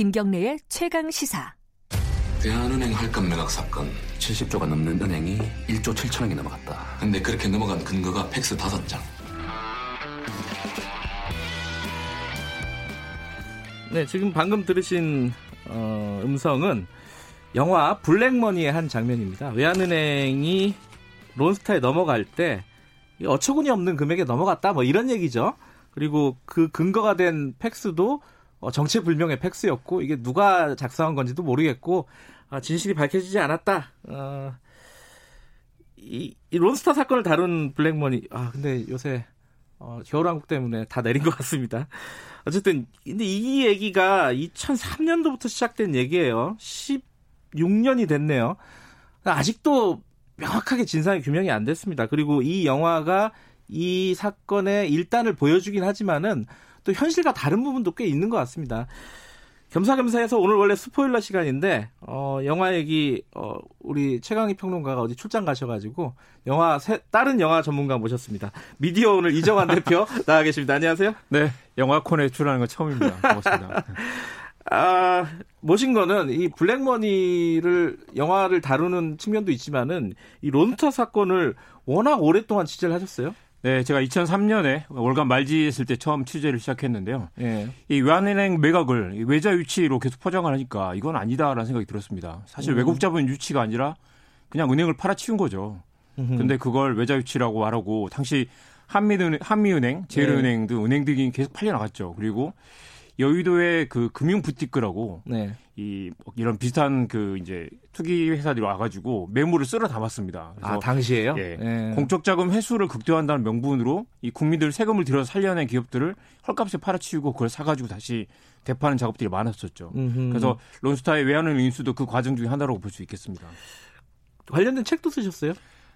김경래의 0.00 0.58
최강 0.70 1.10
시사. 1.10 1.52
대한은행 2.42 2.90
할감 2.94 3.28
매각 3.28 3.50
사건 3.50 3.86
70조가 4.18 4.66
넘는 4.66 4.98
은행이 4.98 5.36
1조 5.68 5.94
7천억이 5.94 6.34
넘어갔다. 6.36 6.96
근데 6.98 7.20
그렇게 7.20 7.48
넘어간 7.48 7.84
근거가 7.84 8.30
팩스 8.30 8.56
5장 8.56 8.98
네, 13.92 14.06
지금 14.06 14.32
방금 14.32 14.64
들으신 14.64 15.34
어, 15.68 16.22
음성은 16.24 16.86
영화 17.54 17.98
블랙머니의 17.98 18.72
한 18.72 18.88
장면입니다. 18.88 19.50
외환은행이 19.50 20.74
론스타에 21.36 21.80
넘어갈 21.80 22.24
때 22.24 22.64
어처구니 23.22 23.68
없는 23.68 23.96
금액에 23.96 24.24
넘어갔다 24.24 24.72
뭐 24.72 24.82
이런 24.82 25.10
얘기죠. 25.10 25.56
그리고 25.90 26.38
그 26.46 26.68
근거가 26.68 27.16
된 27.16 27.54
팩스도 27.58 28.22
어, 28.60 28.70
정체불명의 28.70 29.40
팩스였고 29.40 30.02
이게 30.02 30.16
누가 30.16 30.74
작성한 30.74 31.14
건지도 31.14 31.42
모르겠고 31.42 32.06
아, 32.50 32.60
진실이 32.60 32.94
밝혀지지 32.94 33.38
않았다. 33.38 33.90
어, 34.08 34.54
이, 35.96 36.34
이 36.50 36.58
론스타 36.58 36.94
사건을 36.94 37.22
다룬 37.22 37.72
블랙머니 37.74 38.22
아 38.30 38.50
근데 38.50 38.86
요새 38.88 39.26
어, 39.78 40.00
겨울왕국 40.04 40.46
때문에 40.46 40.84
다 40.86 41.02
내린 41.02 41.22
것 41.22 41.30
같습니다. 41.36 41.88
어쨌든 42.44 42.86
근데 43.04 43.24
이 43.24 43.66
얘기가 43.66 44.32
2003년도부터 44.32 45.48
시작된 45.48 45.94
얘기예요. 45.94 46.56
16년이 46.58 48.08
됐네요. 48.08 48.56
아직도 49.24 50.02
명확하게 50.36 50.84
진상이 50.84 51.20
규명이 51.20 51.50
안 51.50 51.64
됐습니다. 51.64 52.06
그리고 52.06 52.42
이 52.42 52.66
영화가 52.66 53.32
이 53.68 54.14
사건의 54.14 54.90
일단을 54.90 55.34
보여주긴 55.34 55.84
하지만은 55.84 56.46
또 56.84 56.92
현실과 56.92 57.32
다른 57.32 57.62
부분도 57.62 57.92
꽤 57.92 58.06
있는 58.06 58.28
것 58.28 58.36
같습니다. 58.38 58.86
겸사겸사해서 59.70 60.36
오늘 60.38 60.56
원래 60.56 60.74
스포일러 60.74 61.20
시간인데 61.20 61.90
어 62.00 62.40
영화 62.44 62.74
얘기 62.74 63.22
어 63.34 63.54
우리 63.78 64.20
최강희 64.20 64.54
평론가가 64.54 65.00
어디 65.00 65.14
출장 65.14 65.44
가셔가지고 65.44 66.14
영화 66.48 66.78
새, 66.78 66.98
다른 67.10 67.40
영화 67.40 67.62
전문가 67.62 67.96
모셨습니다. 67.96 68.50
미디어 68.78 69.14
오늘 69.14 69.32
이정환 69.34 69.68
대표 69.74 70.06
나와 70.26 70.42
계십니다. 70.42 70.74
안녕하세요. 70.74 71.14
네, 71.28 71.52
영화콘에 71.78 72.30
출연하는 72.30 72.58
건 72.60 72.68
처음입니다. 72.68 73.16
고맙습니다. 73.16 73.84
아 74.72 75.26
모신 75.60 75.94
거는 75.94 76.30
이 76.30 76.48
블랙머니를 76.48 77.98
영화를 78.16 78.60
다루는 78.60 79.18
측면도 79.18 79.52
있지만은 79.52 80.14
이 80.42 80.50
론타 80.50 80.90
사건을 80.90 81.54
워낙 81.86 82.22
오랫동안 82.22 82.66
취재를 82.66 82.94
하셨어요. 82.94 83.34
네, 83.62 83.82
제가 83.82 84.00
2003년에 84.00 84.84
월간 84.88 85.28
말지했을 85.28 85.84
때 85.84 85.96
처음 85.96 86.24
취재를 86.24 86.58
시작했는데요. 86.58 87.28
예. 87.40 87.68
이 87.88 88.00
외환은행 88.00 88.60
매각을 88.60 89.24
외자 89.26 89.52
유치로 89.52 89.98
계속 89.98 90.18
포장을 90.20 90.50
하니까 90.50 90.94
이건 90.94 91.16
아니다라는 91.16 91.66
생각이 91.66 91.84
들었습니다. 91.86 92.42
사실 92.46 92.72
음. 92.72 92.78
외국 92.78 92.98
자본 92.98 93.28
유치가 93.28 93.60
아니라 93.60 93.96
그냥 94.48 94.72
은행을 94.72 94.96
팔아치운 94.96 95.36
거죠. 95.36 95.82
근데 96.16 96.58
그걸 96.58 96.96
외자 96.98 97.16
유치라고 97.16 97.60
말하고 97.60 98.08
당시 98.10 98.46
한미은행, 98.88 99.38
한미은행, 99.40 100.04
제일은행 100.08 100.66
등 100.66 100.84
은행들이 100.84 101.30
계속 101.30 101.52
팔려 101.52 101.72
나갔죠. 101.72 102.14
그리고 102.16 102.52
여의도의 103.20 103.88
그 103.88 104.08
금융 104.12 104.42
부티크라고 104.42 105.22
네. 105.26 105.54
이 105.76 106.10
이런 106.36 106.58
비슷한 106.58 107.06
그 107.08 107.38
이제 107.38 107.68
투기 107.92 108.30
회사들이 108.30 108.64
와가지고 108.64 109.28
매물을 109.32 109.64
쓸어 109.66 109.86
담았습니다. 109.88 110.54
아 110.60 110.78
당시에요? 110.78 111.34
예. 111.38 111.56
예. 111.60 111.94
공적 111.94 112.24
자금 112.24 112.50
회수를 112.50 112.88
극대화한다는 112.88 113.44
명분으로 113.44 114.06
이 114.22 114.30
국민들 114.30 114.72
세금을 114.72 115.04
들여서 115.04 115.30
살려낸 115.30 115.66
기업들을 115.66 116.14
헐값에 116.48 116.78
팔아치우고 116.78 117.32
그걸 117.32 117.48
사가지고 117.48 117.88
다시 117.88 118.26
대파하는 118.64 118.98
작업들이 118.98 119.28
많았었죠. 119.30 119.92
음흠. 119.94 120.28
그래서 120.30 120.58
론스타의 120.82 121.24
외환은 121.24 121.58
인수도 121.60 121.94
그 121.94 122.04
과정 122.06 122.36
중에 122.36 122.46
하나라고 122.48 122.78
볼 122.80 122.90
수 122.90 123.02
있겠습니다. 123.02 123.46
관련된 124.50 124.84
책도 124.84 125.10
쓰셨어요? 125.10 125.52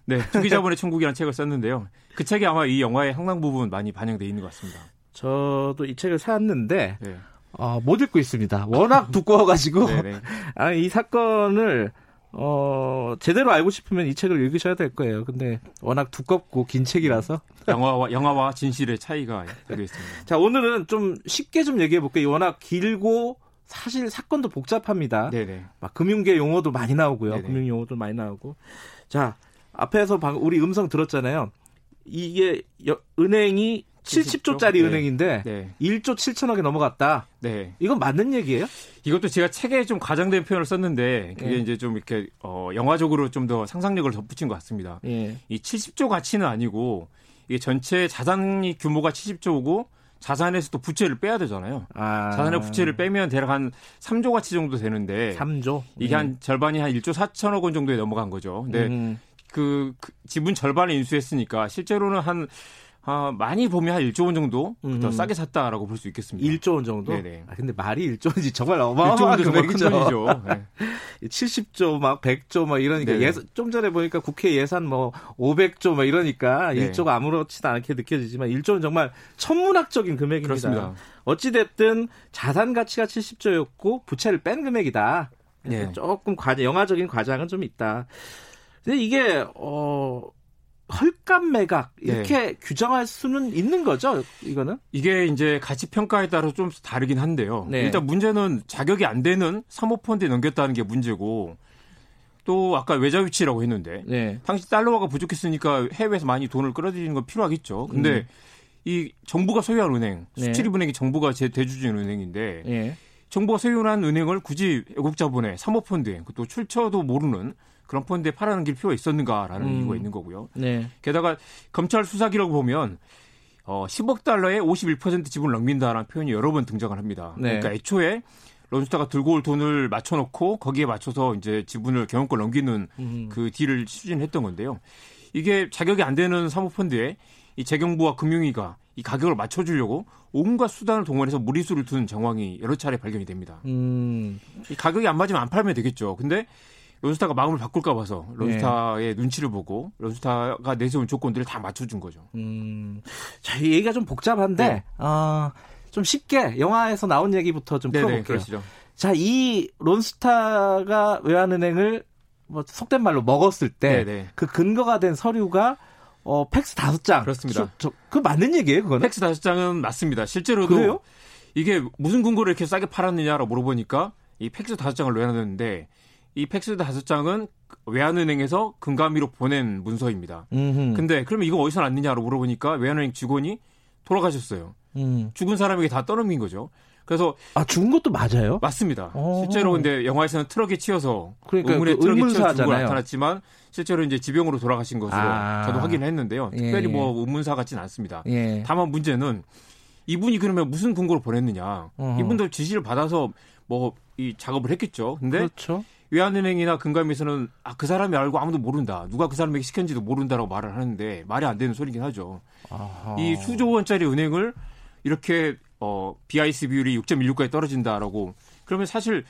네, 0.06 0.18
투기자본의 0.30 0.76
천국이라는 0.78 1.14
책을 1.14 1.32
썼는데요. 1.32 1.88
그 2.14 2.24
책이 2.24 2.46
아마 2.46 2.66
이 2.66 2.80
영화의 2.80 3.14
상당 3.14 3.40
부분 3.40 3.70
많이 3.70 3.90
반영돼 3.92 4.26
있는 4.26 4.42
것 4.42 4.50
같습니다. 4.52 4.80
저도 5.14 5.86
이 5.86 5.94
책을 5.96 6.18
샀는데 6.18 6.98
네, 7.00 7.16
어, 7.52 7.80
못 7.82 8.00
읽고 8.02 8.18
있습니다. 8.18 8.66
워낙 8.68 9.10
두꺼워가지고. 9.10 9.86
아, 10.56 10.72
이 10.72 10.88
사건을 10.88 11.92
어, 12.32 13.14
제대로 13.20 13.52
알고 13.52 13.70
싶으면 13.70 14.06
이 14.08 14.14
책을 14.14 14.40
읽으셔야 14.44 14.74
될 14.74 14.90
거예요. 14.94 15.24
근데 15.24 15.60
워낙 15.80 16.10
두껍고 16.10 16.66
긴 16.66 16.84
책이라서. 16.84 17.40
영화와 17.68 18.10
영화와 18.10 18.52
진실의 18.52 18.98
차이가 18.98 19.46
되어 19.68 19.78
있습니다. 19.80 20.24
자, 20.26 20.36
오늘은 20.36 20.88
좀 20.88 21.14
쉽게 21.26 21.62
좀 21.62 21.80
얘기해 21.80 22.00
볼게요. 22.00 22.28
워낙 22.30 22.58
길고 22.58 23.38
사실 23.66 24.10
사건도 24.10 24.48
복잡합니다. 24.50 25.30
네, 25.30 25.46
네. 25.46 25.64
막 25.80 25.94
금융계 25.94 26.36
용어도 26.36 26.72
많이 26.72 26.94
나오고요. 26.94 27.36
네네. 27.36 27.42
금융 27.46 27.68
용어도 27.68 27.94
많이 27.96 28.14
나오고. 28.14 28.56
자, 29.08 29.36
앞에서 29.72 30.18
방 30.18 30.36
우리 30.36 30.60
음성 30.60 30.88
들었잖아요. 30.88 31.50
이게 32.04 32.62
여- 32.86 32.98
은행이 33.18 33.86
70조? 34.04 34.42
70조 34.54 34.58
짜리 34.58 34.82
네. 34.82 34.88
은행인데 34.88 35.42
네. 35.44 35.70
1조 35.80 36.14
7천억에 36.14 36.62
넘어갔다. 36.62 37.26
네. 37.40 37.74
이건 37.78 37.98
맞는 37.98 38.34
얘기예요? 38.34 38.66
이것도 39.04 39.28
제가 39.28 39.48
책에 39.48 39.84
좀 39.84 39.98
과장된 39.98 40.44
표현을 40.44 40.64
썼는데 40.66 41.34
그게 41.38 41.52
예. 41.52 41.56
이제 41.56 41.76
좀 41.76 41.96
이렇게 41.96 42.26
어 42.42 42.70
영화적으로 42.74 43.30
좀 43.30 43.44
더 43.46 43.66
상상력을 43.66 44.10
덧붙인 44.10 44.48
것 44.48 44.54
같습니다. 44.54 45.00
예. 45.04 45.36
이 45.48 45.58
70조 45.58 46.08
가치는 46.08 46.46
아니고 46.46 47.08
이게 47.48 47.58
전체 47.58 48.08
자산이 48.08 48.78
규모가 48.78 49.10
70조고 49.10 49.86
자산에서 50.20 50.70
또 50.70 50.78
부채를 50.78 51.18
빼야 51.18 51.36
되잖아요. 51.36 51.86
아. 51.94 52.30
자산의 52.30 52.62
부채를 52.62 52.96
빼면 52.96 53.28
대략 53.28 53.50
한 53.50 53.70
3조 54.00 54.32
가치 54.32 54.52
정도 54.54 54.78
되는데 54.78 55.36
3조. 55.36 55.82
이게 55.98 56.14
한 56.14 56.38
절반이 56.40 56.78
한 56.78 56.90
1조 56.92 57.12
4천억 57.12 57.62
원 57.62 57.74
정도에 57.74 57.96
넘어간 57.98 58.30
거죠. 58.30 58.62
근데 58.62 58.86
음. 58.86 59.20
그, 59.52 59.92
그 60.00 60.12
지분 60.26 60.54
절반을 60.54 60.94
인수했으니까 60.94 61.68
실제로는 61.68 62.20
한 62.20 62.48
아, 63.06 63.32
많이 63.36 63.68
보면 63.68 63.94
한 63.94 64.02
1조 64.02 64.24
원 64.24 64.34
정도 64.34 64.76
더 64.82 64.88
음. 64.88 65.10
싸게 65.12 65.34
샀다라고 65.34 65.86
볼 65.86 65.98
수 65.98 66.08
있겠습니다. 66.08 66.48
1조 66.48 66.74
원 66.76 66.84
정도? 66.84 67.12
네네. 67.12 67.44
아, 67.48 67.54
근데 67.54 67.72
말이 67.76 68.08
1조 68.16 68.28
원이지 68.34 68.52
정말 68.52 68.78
1조 68.78 68.82
어마어마한 68.92 69.22
원도 69.28 69.44
정말 69.44 69.62
큰 69.66 69.72
금액이죠. 69.74 69.90
돈이죠. 69.90 70.42
네. 70.46 70.66
70조 71.28 71.98
막 72.00 72.20
100조 72.22 72.66
막 72.66 72.78
이러니까 72.78 73.12
네네. 73.12 73.26
예산, 73.26 73.44
좀 73.54 73.70
전에 73.70 73.90
보니까 73.90 74.20
국회 74.20 74.54
예산 74.54 74.86
뭐 74.86 75.12
500조 75.38 75.94
막 75.94 76.04
이러니까 76.04 76.72
네. 76.72 76.90
1조가 76.90 77.08
아무렇지도 77.08 77.68
않게 77.68 77.94
느껴지지만 77.94 78.48
1조는 78.48 78.80
정말 78.82 79.12
천문학적인 79.36 80.16
금액입니다. 80.16 80.48
그렇습니다. 80.48 80.94
어찌 81.24 81.52
됐든 81.52 82.08
자산 82.32 82.72
가치가 82.72 83.06
70조였고 83.06 84.06
부채를 84.06 84.38
뺀 84.38 84.64
금액이다. 84.64 85.30
네. 85.64 85.92
조금 85.92 86.36
과장 86.36 86.64
영화적인 86.64 87.06
과장은 87.06 87.48
좀 87.48 87.62
있다. 87.62 88.06
근데 88.84 88.98
이게 88.98 89.44
어 89.54 90.22
헐값 90.92 91.44
매각 91.46 91.92
이렇게 92.00 92.38
네. 92.38 92.54
규정할 92.60 93.06
수는 93.06 93.54
있는 93.54 93.84
거죠? 93.84 94.22
이거는? 94.42 94.78
이게 94.92 95.26
이제 95.26 95.58
가치 95.60 95.86
평가에 95.86 96.28
따라 96.28 96.50
좀 96.52 96.70
다르긴 96.82 97.18
한데요. 97.18 97.66
네. 97.70 97.82
일단 97.82 98.06
문제는 98.06 98.62
자격이 98.66 99.06
안 99.06 99.22
되는 99.22 99.62
사모펀드에 99.68 100.28
넘겼다는 100.28 100.74
게 100.74 100.82
문제고 100.82 101.56
또 102.44 102.76
아까 102.76 102.94
외자 102.94 103.22
유치라고 103.22 103.62
했는데 103.62 104.02
네. 104.06 104.38
당시 104.44 104.68
달러화가 104.68 105.06
부족했으니까 105.06 105.88
해외에서 105.92 106.26
많이 106.26 106.48
돈을 106.48 106.74
끌어들이는 106.74 107.14
건 107.14 107.24
필요하겠죠. 107.24 107.86
근데 107.86 108.10
음. 108.10 108.26
이 108.84 109.12
정부가 109.26 109.62
소유한 109.62 109.94
은행, 109.94 110.26
네. 110.36 110.44
수출입은행이 110.44 110.92
정부가 110.92 111.32
제 111.32 111.48
대주주인 111.48 111.96
은행인데 111.96 112.62
예. 112.66 112.96
정부가 113.30 113.58
소유한 113.58 114.04
은행을 114.04 114.40
굳이 114.40 114.84
외국 114.90 115.16
자본에 115.16 115.56
사모펀드에 115.56 116.20
또 116.34 116.44
출처도 116.44 117.02
모르는 117.02 117.54
그런 117.86 118.04
펀드에 118.04 118.32
팔아넘길 118.32 118.74
필요가 118.74 118.94
있었는가라는 118.94 119.66
음. 119.66 119.72
이유가 119.74 119.96
있는 119.96 120.10
거고요. 120.10 120.48
네. 120.54 120.88
게다가 121.02 121.36
검찰 121.72 122.04
수사 122.04 122.28
기록 122.28 122.50
보면 122.50 122.98
어 123.64 123.86
10억 123.88 124.24
달러에 124.24 124.58
51% 124.58 125.30
지분을 125.30 125.52
넘긴다라는 125.52 126.06
표현이 126.06 126.32
여러 126.32 126.52
번 126.52 126.64
등장을 126.64 126.96
합니다. 126.96 127.34
네. 127.38 127.60
그러니까 127.60 127.72
애초에 127.72 128.22
론스타가 128.70 129.08
들고 129.08 129.32
올 129.32 129.42
돈을 129.42 129.88
맞춰놓고 129.88 130.56
거기에 130.56 130.86
맞춰서 130.86 131.34
이제 131.34 131.64
지분을 131.66 132.06
경영권 132.06 132.38
넘기는 132.38 132.88
음. 132.98 133.28
그 133.30 133.50
딜을 133.52 133.86
추진했던 133.86 134.42
건데요. 134.42 134.80
이게 135.32 135.68
자격이 135.70 136.02
안 136.02 136.14
되는 136.14 136.48
사모펀드에 136.48 137.16
이 137.56 137.64
재경부와 137.64 138.16
금융위가 138.16 138.76
이 138.96 139.02
가격을 139.02 139.34
맞춰주려고 139.34 140.06
온갖 140.32 140.68
수단을 140.68 141.04
동원해서 141.04 141.38
무리수를 141.38 141.84
둔 141.84 142.06
정황이 142.06 142.58
여러 142.60 142.74
차례 142.74 142.96
발견이 142.96 143.24
됩니다. 143.24 143.60
음. 143.66 144.40
이 144.68 144.74
가격이 144.74 145.06
안 145.06 145.16
맞으면 145.16 145.40
안 145.40 145.48
팔면 145.48 145.74
되겠죠. 145.74 146.16
근데 146.16 146.46
론스타가 147.04 147.34
마음을 147.34 147.58
바꿀까 147.58 147.94
봐서 147.94 148.26
론스타의 148.34 149.14
눈치를 149.16 149.50
보고 149.50 149.92
론스타가 149.98 150.76
내세운 150.76 151.06
조건들을 151.06 151.44
다 151.44 151.58
맞춰준 151.58 152.00
거죠. 152.00 152.26
음, 152.34 153.02
자, 153.42 153.58
이 153.58 153.72
얘기가 153.72 153.92
좀 153.92 154.06
복잡한데, 154.06 154.66
네. 154.66 154.82
어, 154.96 155.52
좀 155.90 156.02
쉽게 156.02 156.58
영화에서 156.58 157.06
나온 157.06 157.34
얘기부터 157.34 157.78
좀 157.78 157.92
네네, 157.92 158.02
풀어볼게요. 158.02 158.24
그러시죠. 158.24 158.62
자, 158.96 159.12
이 159.14 159.68
론스타가 159.80 161.20
외환은행을 161.24 162.04
뭐 162.46 162.64
속된 162.66 163.02
말로 163.02 163.20
먹었을 163.20 163.68
때, 163.68 164.02
네네. 164.02 164.28
그 164.34 164.46
근거가 164.46 164.98
된 164.98 165.14
서류가 165.14 165.76
어, 166.22 166.48
팩스 166.48 166.74
다섯 166.74 167.04
장. 167.04 167.20
그렇습니다. 167.20 167.70
저, 167.76 167.92
그 168.08 168.16
맞는 168.16 168.54
얘기예요, 168.54 168.82
그거는? 168.84 169.02
팩스 169.02 169.20
다섯 169.20 169.42
장은 169.42 169.82
맞습니다. 169.82 170.24
실제로도 170.24 170.74
그래요? 170.74 171.00
이게 171.54 171.82
무슨 171.98 172.22
근거로 172.22 172.48
이렇게 172.48 172.64
싸게 172.64 172.86
팔았느냐라고 172.86 173.46
물어보니까 173.46 174.12
이 174.38 174.48
팩스 174.48 174.76
다섯 174.78 174.94
장을 174.94 175.12
내놨는데 175.12 175.88
이 176.34 176.46
팩스 176.46 176.76
다섯 176.76 177.06
장은 177.06 177.46
외환은행에서 177.86 178.74
금감위로 178.78 179.30
보낸 179.30 179.82
문서입니다. 179.82 180.46
음흠. 180.52 180.94
근데 180.96 181.24
그러면 181.24 181.46
이거 181.46 181.58
어디서 181.58 181.80
났느냐로 181.82 182.22
물어보니까 182.22 182.72
외환은행 182.72 183.12
직원이 183.12 183.58
돌아가셨어요. 184.04 184.74
음. 184.96 185.30
죽은 185.34 185.56
사람에게 185.56 185.88
다 185.88 186.04
떠넘긴 186.04 186.38
거죠. 186.38 186.70
그래서 187.04 187.34
아 187.54 187.64
죽은 187.64 187.90
것도 187.90 188.10
맞아요? 188.10 188.58
맞습니다. 188.62 189.10
어허. 189.12 189.42
실제로 189.44 189.72
근데 189.72 190.06
영화에서는 190.06 190.46
트럭에 190.48 190.76
치여서 190.76 191.34
그러니까 191.46 191.74
의문의 191.74 191.96
그 191.96 192.00
트럭에 192.00 192.16
치여 192.16 192.26
의문사잖아요. 192.26 192.82
나타났지만 192.82 193.42
실제로 193.70 194.02
이제 194.02 194.18
지병으로 194.18 194.58
돌아가신 194.58 194.98
것으로 195.00 195.20
아. 195.20 195.64
저도 195.66 195.80
확인을 195.80 196.06
했는데요. 196.06 196.50
예, 196.54 196.56
특별히 196.56 196.88
예. 196.88 196.92
뭐 196.92 197.18
의문사 197.20 197.54
같지는 197.54 197.82
않습니다. 197.82 198.22
예. 198.26 198.62
다만 198.66 198.90
문제는 198.90 199.42
이분이 200.06 200.38
그러면 200.38 200.70
무슨 200.70 200.94
근거로 200.94 201.20
보냈느냐. 201.20 201.90
어허. 201.96 202.20
이분도 202.20 202.48
지시를 202.48 202.82
받아서 202.82 203.30
뭐 203.66 203.94
이 204.16 204.34
작업을 204.36 204.70
했겠죠. 204.70 205.16
근데 205.20 205.38
그렇죠. 205.38 205.84
외환은행이나 206.14 206.78
금감에서는 206.78 207.48
아 207.64 207.74
그 207.76 207.86
사람이 207.88 208.16
알고 208.16 208.38
아무도 208.38 208.58
모른다. 208.58 209.06
누가 209.10 209.26
그 209.28 209.34
사람에게 209.36 209.62
시켰는지도 209.62 210.00
모른다라고 210.00 210.48
말을 210.48 210.74
하는데 210.74 211.24
말이 211.26 211.44
안 211.44 211.58
되는 211.58 211.74
소리긴 211.74 212.02
하죠. 212.04 212.40
아하. 212.70 213.16
이 213.18 213.34
수조 213.36 213.68
원짜리 213.70 214.06
은행을 214.06 214.54
이렇게 215.02 215.56
어 215.80 216.14
BIC 216.28 216.68
비율이 216.68 216.96
6.16까지 217.00 217.50
떨어진다라고 217.50 218.34
그러면 218.64 218.86
사실 218.86 219.24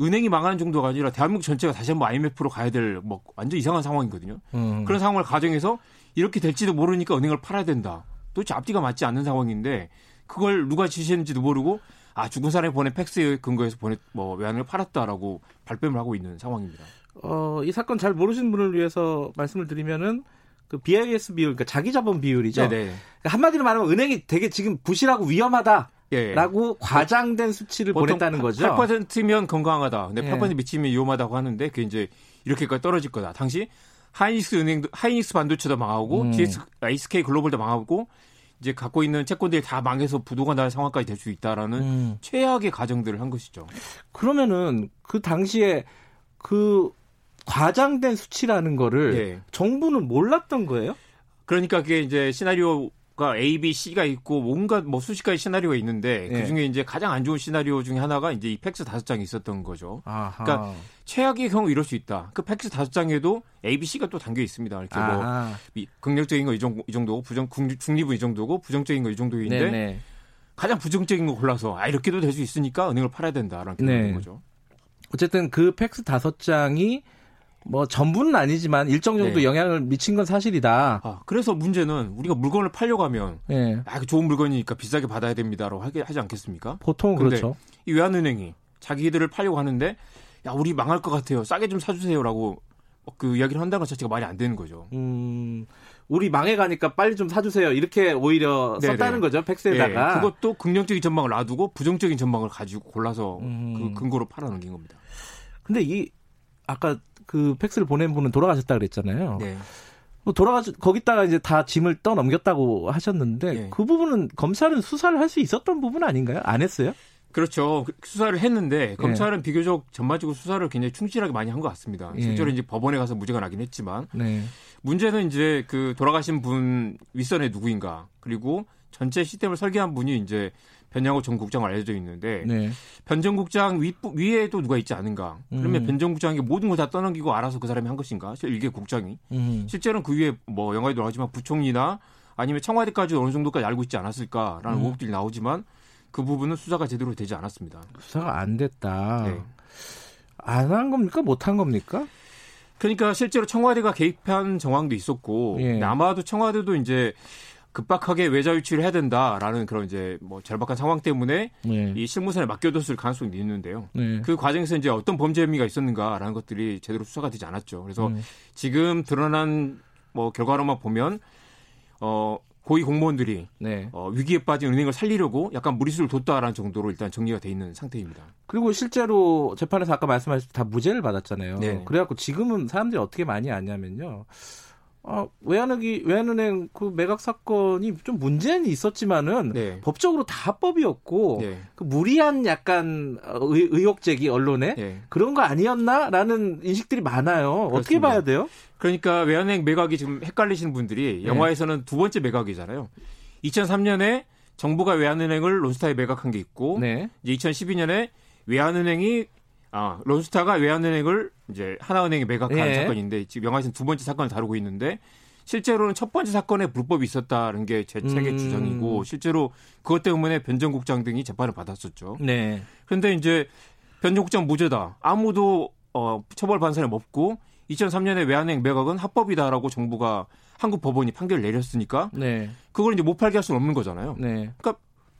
은행이 0.00 0.28
망하는 0.28 0.56
정도가 0.58 0.88
아니라 0.88 1.10
대한민국 1.10 1.42
전체가 1.42 1.72
다시 1.72 1.90
한번 1.90 2.08
IMF로 2.08 2.48
가야 2.50 2.70
될 2.70 3.00
뭐 3.02 3.22
완전 3.34 3.58
이상한 3.58 3.82
상황이거든요. 3.82 4.38
음. 4.54 4.84
그런 4.84 5.00
상황을 5.00 5.22
가정해서 5.22 5.78
이렇게 6.14 6.38
될지도 6.38 6.74
모르니까 6.74 7.16
은행을 7.16 7.40
팔아야 7.40 7.64
된다. 7.64 8.04
도대체 8.34 8.54
앞뒤가 8.54 8.80
맞지 8.80 9.04
않는 9.06 9.24
상황인데 9.24 9.88
그걸 10.26 10.68
누가 10.68 10.86
지시했는지도 10.86 11.40
모르고 11.40 11.80
아 12.14 12.28
죽은 12.28 12.50
사람이 12.50 12.74
보낸 12.74 12.92
팩스에 12.92 13.36
근거해서 13.36 13.76
보내 13.78 13.96
뭐 14.12 14.34
외환을 14.36 14.64
팔았다라고 14.64 15.40
발뺌을 15.64 15.98
하고 15.98 16.14
있는 16.14 16.38
상황입니다. 16.38 16.84
어, 17.22 17.62
이 17.64 17.72
사건 17.72 17.98
잘 17.98 18.12
모르시는 18.14 18.50
분을 18.50 18.74
위해서 18.74 19.32
말씀을 19.36 19.66
드리면은 19.66 20.24
그 20.68 20.78
BIS 20.78 21.34
비율, 21.34 21.54
그러니까 21.54 21.64
자기 21.64 21.92
자본 21.92 22.20
비율이죠. 22.20 22.68
네네. 22.68 22.84
그러니까 22.84 23.28
한마디로 23.28 23.64
말하면 23.64 23.90
은행이 23.90 24.26
되게 24.26 24.48
지금 24.48 24.78
부실하고 24.78 25.24
위험하다라고 25.24 25.90
예. 26.12 26.34
과장된 26.78 27.52
수치를 27.52 27.92
보냈다는 27.92 28.40
거죠. 28.40 28.64
8%면 28.76 29.48
건강하다. 29.48 30.08
근데 30.08 30.24
예. 30.24 30.30
8% 30.30 30.54
미치면 30.54 30.90
위험하다고 30.92 31.36
하는데 31.36 31.68
그게 31.68 31.82
이제 31.82 32.06
이렇게까지 32.44 32.82
떨어질 32.82 33.10
거다. 33.10 33.32
당시 33.32 33.68
하이닉스 34.12 34.56
은행도 34.56 34.88
하이닉스 34.92 35.34
반도체도 35.34 35.76
망하고 35.76 36.22
음. 36.22 36.32
GS, 36.32 36.60
SK 36.82 37.24
글로벌도 37.24 37.58
망하고 37.58 38.06
이제 38.60 38.74
갖고 38.74 39.02
있는 39.02 39.24
채권들이 39.24 39.62
다 39.62 39.80
망해서 39.80 40.18
부도가 40.18 40.54
날 40.54 40.70
상황까지 40.70 41.06
될 41.06 41.16
수 41.16 41.30
있다라는 41.30 41.78
음. 41.80 42.18
최악의 42.20 42.70
가정들을 42.70 43.20
한 43.20 43.30
것이죠. 43.30 43.66
그러면은 44.12 44.88
그 45.02 45.20
당시에 45.20 45.84
그 46.38 46.90
과장된 47.46 48.16
수치라는 48.16 48.76
거를 48.76 49.14
예. 49.16 49.40
정부는 49.50 50.06
몰랐던 50.08 50.66
거예요? 50.66 50.94
그러니까 51.46 51.82
그게 51.82 52.00
이제 52.00 52.30
시나리오 52.32 52.90
가 53.20 53.36
A, 53.36 53.58
B, 53.60 53.74
C가 53.74 54.04
있고 54.04 54.40
뭔가 54.40 54.80
뭐 54.80 54.98
수십 54.98 55.22
가지 55.22 55.36
시나리오가 55.36 55.76
있는데 55.76 56.26
예. 56.32 56.40
그 56.40 56.46
중에 56.46 56.64
이제 56.64 56.82
가장 56.84 57.12
안 57.12 57.22
좋은 57.22 57.36
시나리오 57.36 57.82
중에 57.82 57.98
하나가 57.98 58.32
이제 58.32 58.50
이 58.50 58.56
팩스 58.56 58.82
다섯 58.86 59.04
장이 59.04 59.22
있었던 59.22 59.62
거죠. 59.62 60.00
아하. 60.06 60.42
그러니까 60.42 60.74
최악의 61.04 61.50
경우 61.50 61.70
이럴 61.70 61.84
수 61.84 61.94
있다. 61.94 62.30
그 62.32 62.40
팩스 62.40 62.70
다섯 62.70 62.90
장에도 62.90 63.42
A, 63.62 63.76
B, 63.78 63.84
C가 63.84 64.06
또 64.06 64.18
담겨 64.18 64.40
있습니다. 64.40 64.74
이렇게 64.80 64.98
뭐 64.98 65.06
아하. 65.22 65.52
이 65.74 65.86
긍정적인 66.00 66.46
거 66.46 66.54
이 66.54 66.58
정도 66.58 66.82
이 66.86 66.92
정도고 66.92 67.20
부정 67.20 67.46
중- 67.50 67.68
중립은 67.78 68.16
이 68.16 68.18
정도고 68.18 68.62
부정적인 68.62 69.02
거 69.02 69.10
이 69.10 69.16
정도인데 69.16 69.58
네네. 69.58 70.00
가장 70.56 70.78
부정적인 70.78 71.26
거 71.26 71.34
골라서 71.34 71.76
아 71.76 71.88
이렇게도 71.88 72.20
될 72.22 72.32
수 72.32 72.40
있으니까 72.40 72.90
은행을 72.90 73.10
팔아야 73.10 73.32
된다라는 73.32 73.76
네. 73.84 74.12
거죠. 74.14 74.40
어쨌든 75.12 75.50
그 75.50 75.72
팩스 75.74 76.04
다섯 76.04 76.38
장이 76.38 77.02
뭐 77.64 77.86
전부는 77.86 78.34
아니지만 78.34 78.88
일정 78.88 79.18
정도 79.18 79.38
네. 79.38 79.44
영향을 79.44 79.80
미친 79.80 80.16
건 80.16 80.24
사실이다. 80.24 81.00
아 81.02 81.20
그래서 81.26 81.54
문제는 81.54 82.14
우리가 82.16 82.34
물건을 82.34 82.72
팔려고 82.72 83.04
하면 83.04 83.38
예. 83.50 83.82
아, 83.84 83.98
그 83.98 84.06
좋은 84.06 84.26
물건이니까 84.26 84.74
비싸게 84.74 85.06
받아야 85.06 85.34
됩니다라고 85.34 85.82
하게 85.82 86.00
하지 86.00 86.18
않겠습니까? 86.20 86.78
보통 86.80 87.16
그렇죠. 87.16 87.56
이 87.86 87.92
외환은행이 87.92 88.54
자기들을 88.80 89.28
팔려고 89.28 89.58
하는데 89.58 89.96
야 90.46 90.52
우리 90.52 90.72
망할 90.72 91.02
것 91.02 91.10
같아요. 91.10 91.44
싸게 91.44 91.68
좀 91.68 91.78
사주세요라고 91.78 92.62
그 93.16 93.36
이야기를 93.36 93.60
한다는 93.60 93.80
것 93.80 93.88
자체가 93.88 94.08
말이 94.08 94.24
안 94.24 94.36
되는 94.36 94.56
거죠. 94.56 94.88
음, 94.92 95.66
우리 96.08 96.30
망해가니까 96.30 96.94
빨리 96.94 97.16
좀 97.16 97.28
사주세요. 97.28 97.72
이렇게 97.72 98.12
오히려 98.12 98.78
네네. 98.80 98.94
썼다는 98.94 99.20
거죠. 99.20 99.42
팩스에다가. 99.42 100.10
예, 100.10 100.14
그것도 100.14 100.54
긍정적인 100.54 101.02
전망을 101.02 101.30
놔두고 101.30 101.72
부정적인 101.74 102.16
전망을 102.16 102.48
가지고 102.48 102.90
골라서 102.90 103.38
음. 103.42 103.74
그 103.94 104.00
근거로 104.00 104.28
팔아넘긴 104.28 104.72
겁니다. 104.72 104.96
근데 105.62 105.82
이 105.82 106.10
아까 106.66 106.98
그 107.30 107.54
팩스를 107.60 107.86
보낸 107.86 108.12
분은 108.12 108.32
돌아가셨다 108.32 108.74
그랬잖아요. 108.74 109.38
네. 109.40 109.56
뭐 110.24 110.34
돌아가 110.34 110.62
거기다가 110.80 111.22
이제 111.22 111.38
다 111.38 111.64
짐을 111.64 111.98
떠 112.02 112.16
넘겼다고 112.16 112.90
하셨는데 112.90 113.52
네. 113.52 113.68
그 113.70 113.84
부분은 113.84 114.30
검찰은 114.34 114.80
수사를 114.80 115.16
할 115.20 115.28
수 115.28 115.38
있었던 115.38 115.80
부분 115.80 116.02
아닌가요? 116.02 116.40
안 116.42 116.60
했어요? 116.60 116.92
그렇죠. 117.30 117.84
그 117.86 117.92
수사를 118.02 118.36
예. 118.36 118.42
했는데 118.42 118.96
검찰은 118.96 119.42
비교적 119.42 119.92
전반적으로 119.92 120.34
수사를 120.34 120.68
굉장히 120.68 120.90
충실하게 120.92 121.32
많이 121.32 121.52
한 121.52 121.60
것 121.60 121.68
같습니다. 121.68 122.12
예. 122.16 122.20
실제로 122.20 122.50
이제 122.50 122.62
법원에 122.62 122.98
가서 122.98 123.14
무죄가 123.14 123.38
나긴 123.38 123.60
했지만 123.60 124.08
네. 124.12 124.42
문제는 124.82 125.28
이제 125.28 125.62
그 125.68 125.94
돌아가신 125.96 126.42
분 126.42 126.98
윗선에 127.12 127.50
누구인가 127.50 128.08
그리고 128.18 128.66
전체 128.90 129.22
시스템을 129.22 129.56
설계한 129.56 129.94
분이 129.94 130.18
이제 130.18 130.50
변양호 130.90 131.22
전 131.22 131.38
국장으로 131.38 131.72
알려져 131.72 131.94
있는데 131.94 132.44
네. 132.46 132.70
변전 133.04 133.36
국장 133.36 133.80
위, 133.80 133.94
위에도 134.14 134.60
누가 134.60 134.76
있지 134.76 134.92
않은가? 134.92 135.38
그러면 135.50 135.82
음. 135.82 135.86
변전 135.86 136.12
국장에게 136.14 136.42
모든 136.42 136.68
걸 136.68 136.76
다 136.76 136.90
떠넘기고 136.90 137.32
알아서 137.34 137.58
그 137.58 137.68
사람이 137.68 137.86
한 137.86 137.96
것인가? 137.96 138.34
일개 138.42 138.68
국장이 138.68 139.18
음. 139.32 139.66
실제로는 139.68 140.02
그 140.02 140.16
위에 140.18 140.32
뭐 140.46 140.74
영화에도 140.74 141.02
나오지만 141.02 141.30
부총리나 141.30 141.98
아니면 142.36 142.62
청와대까지 142.62 143.14
어느 143.16 143.30
정도까지 143.32 143.64
알고 143.66 143.82
있지 143.84 143.96
않았을까라는 143.98 144.78
음. 144.78 144.84
의혹들이 144.84 145.10
나오지만 145.10 145.64
그 146.10 146.24
부분은 146.24 146.56
수사가 146.56 146.86
제대로 146.86 147.14
되지 147.14 147.34
않았습니다. 147.34 147.80
수사가 148.00 148.40
안 148.40 148.56
됐다. 148.56 149.24
네. 149.28 149.38
안한 150.38 150.90
겁니까? 150.90 151.22
못 151.22 151.46
한 151.46 151.56
겁니까? 151.56 152.06
그러니까 152.78 153.12
실제로 153.12 153.44
청와대가 153.44 153.92
개입한 153.92 154.58
정황도 154.58 154.94
있었고 154.94 155.58
예. 155.60 155.82
아마도 155.82 156.22
청와대도 156.22 156.76
이제 156.76 157.12
급박하게 157.72 158.26
외자 158.26 158.54
유치를 158.54 158.82
해야 158.82 158.90
된다라는 158.90 159.66
그런 159.66 159.84
이제 159.84 160.18
뭐 160.20 160.40
절박한 160.40 160.76
상황 160.76 161.00
때문에 161.00 161.52
네. 161.62 161.92
이 161.96 162.06
실무선에 162.06 162.46
맡겨뒀을 162.46 162.96
가능성이 162.96 163.36
있는데요. 163.38 163.88
네. 163.92 164.20
그 164.22 164.36
과정에서 164.36 164.76
이제 164.76 164.88
어떤 164.88 165.16
범죄 165.16 165.42
혐의가 165.42 165.64
있었는가라는 165.64 166.32
것들이 166.32 166.80
제대로 166.80 167.04
수사가 167.04 167.30
되지 167.30 167.44
않았죠. 167.44 167.82
그래서 167.82 168.08
음. 168.08 168.22
지금 168.54 169.04
드러난 169.04 169.80
뭐 170.12 170.32
결과로만 170.32 170.80
보면 170.80 171.20
어 172.00 172.38
고위 172.62 172.82
공무원들이 172.82 173.48
네. 173.58 173.88
어, 173.92 174.10
위기에 174.10 174.38
빠진 174.38 174.72
은행을 174.72 174.92
살리려고 174.92 175.50
약간 175.54 175.74
무리수를 175.74 176.08
뒀다라는 176.08 176.54
정도로 176.54 176.90
일단 176.90 177.10
정리가 177.10 177.38
돼 177.38 177.48
있는 177.50 177.74
상태입니다. 177.74 178.22
그리고 178.46 178.70
실제로 178.72 179.54
재판에서 179.56 179.94
아까 179.94 180.06
말씀하셨듯이 180.06 180.52
다 180.52 180.64
무죄를 180.64 181.02
받았잖아요. 181.02 181.58
네. 181.58 181.82
그래갖고 181.84 182.14
지금은 182.14 182.68
사람들이 182.68 183.00
어떻게 183.00 183.24
많이 183.24 183.50
아냐면요. 183.50 184.24
어, 185.02 185.30
외환은행, 185.40 186.02
외환은행 186.04 186.68
그 186.72 186.92
매각 186.94 187.20
사건이 187.20 187.96
좀 188.04 188.18
문제는 188.18 188.66
있었지만은 188.66 189.52
네. 189.52 189.80
법적으로 189.80 190.24
다 190.24 190.50
합법이었고 190.50 191.38
네. 191.40 191.58
그 191.74 191.84
무리한 191.84 192.44
약간 192.44 193.18
의, 193.24 193.68
의혹 193.70 194.02
제기 194.02 194.28
언론에 194.28 194.74
네. 194.74 195.00
그런 195.08 195.32
거 195.32 195.40
아니었나라는 195.42 196.60
인식들이 196.62 197.00
많아요. 197.00 197.68
어떻게 197.72 197.98
그렇습니다. 197.98 198.08
봐야 198.08 198.20
돼요? 198.22 198.48
그러니까 198.76 199.22
외환은행 199.22 199.64
매각이 199.64 199.96
지금 199.96 200.20
헷갈리시는 200.22 200.72
분들이 200.74 201.22
네. 201.22 201.28
영화에서는 201.28 201.84
두 201.86 201.96
번째 201.96 202.20
매각이잖아요. 202.20 202.88
2003년에 203.44 204.24
정부가 204.56 204.92
외환은행을 204.92 205.64
론스타에 205.64 205.94
매각한 205.94 206.30
게 206.30 206.38
있고 206.38 206.78
네. 206.78 207.08
이제 207.22 207.48
2012년에 207.48 208.10
외환은행이 208.44 209.26
아 209.72 210.00
론스타가 210.04 210.54
외환은행을 210.54 211.30
이제 211.50 211.76
하나은행에 211.80 212.24
매각한 212.24 212.58
예. 212.58 212.74
사건인데 212.74 213.24
지금 213.26 213.46
영화에서는 213.46 213.72
두 213.72 213.84
번째 213.84 214.04
사건을 214.04 214.28
다루고 214.28 214.56
있는데 214.56 214.98
실제로는 215.44 215.94
첫 215.94 216.12
번째 216.12 216.30
사건에 216.30 216.66
불법이 216.68 217.04
있었다는 217.04 217.66
게 217.66 217.84
제 217.84 218.00
책의 218.00 218.32
음. 218.32 218.38
주장이고 218.38 219.04
실제로 219.04 219.52
그것 219.82 220.02
때문에 220.02 220.40
변정국장 220.42 221.02
등이 221.04 221.24
재판을 221.24 221.52
받았었죠. 221.52 222.18
네. 222.20 222.62
그런데 222.86 223.14
이제 223.14 223.48
변정국장 224.00 224.46
무죄다. 224.46 224.96
아무도 225.00 225.70
어, 225.92 226.22
처벌 226.36 226.60
반선에 226.60 226.86
없고 226.90 227.38
2003년에 227.70 228.26
외환은행 228.28 228.62
매각은 228.62 228.98
합법이다라고 228.98 229.68
정부가 229.70 230.26
한국 230.58 230.80
법원이 230.82 231.12
판결을 231.12 231.42
내렸으니까 231.42 232.10
네. 232.12 232.50
그걸 232.72 232.94
이제 232.94 233.02
못 233.02 233.16
팔게 233.16 233.36
할 233.38 233.42
수는 233.42 233.60
없는 233.60 233.74
거잖아요. 233.74 234.16
네. 234.18 234.52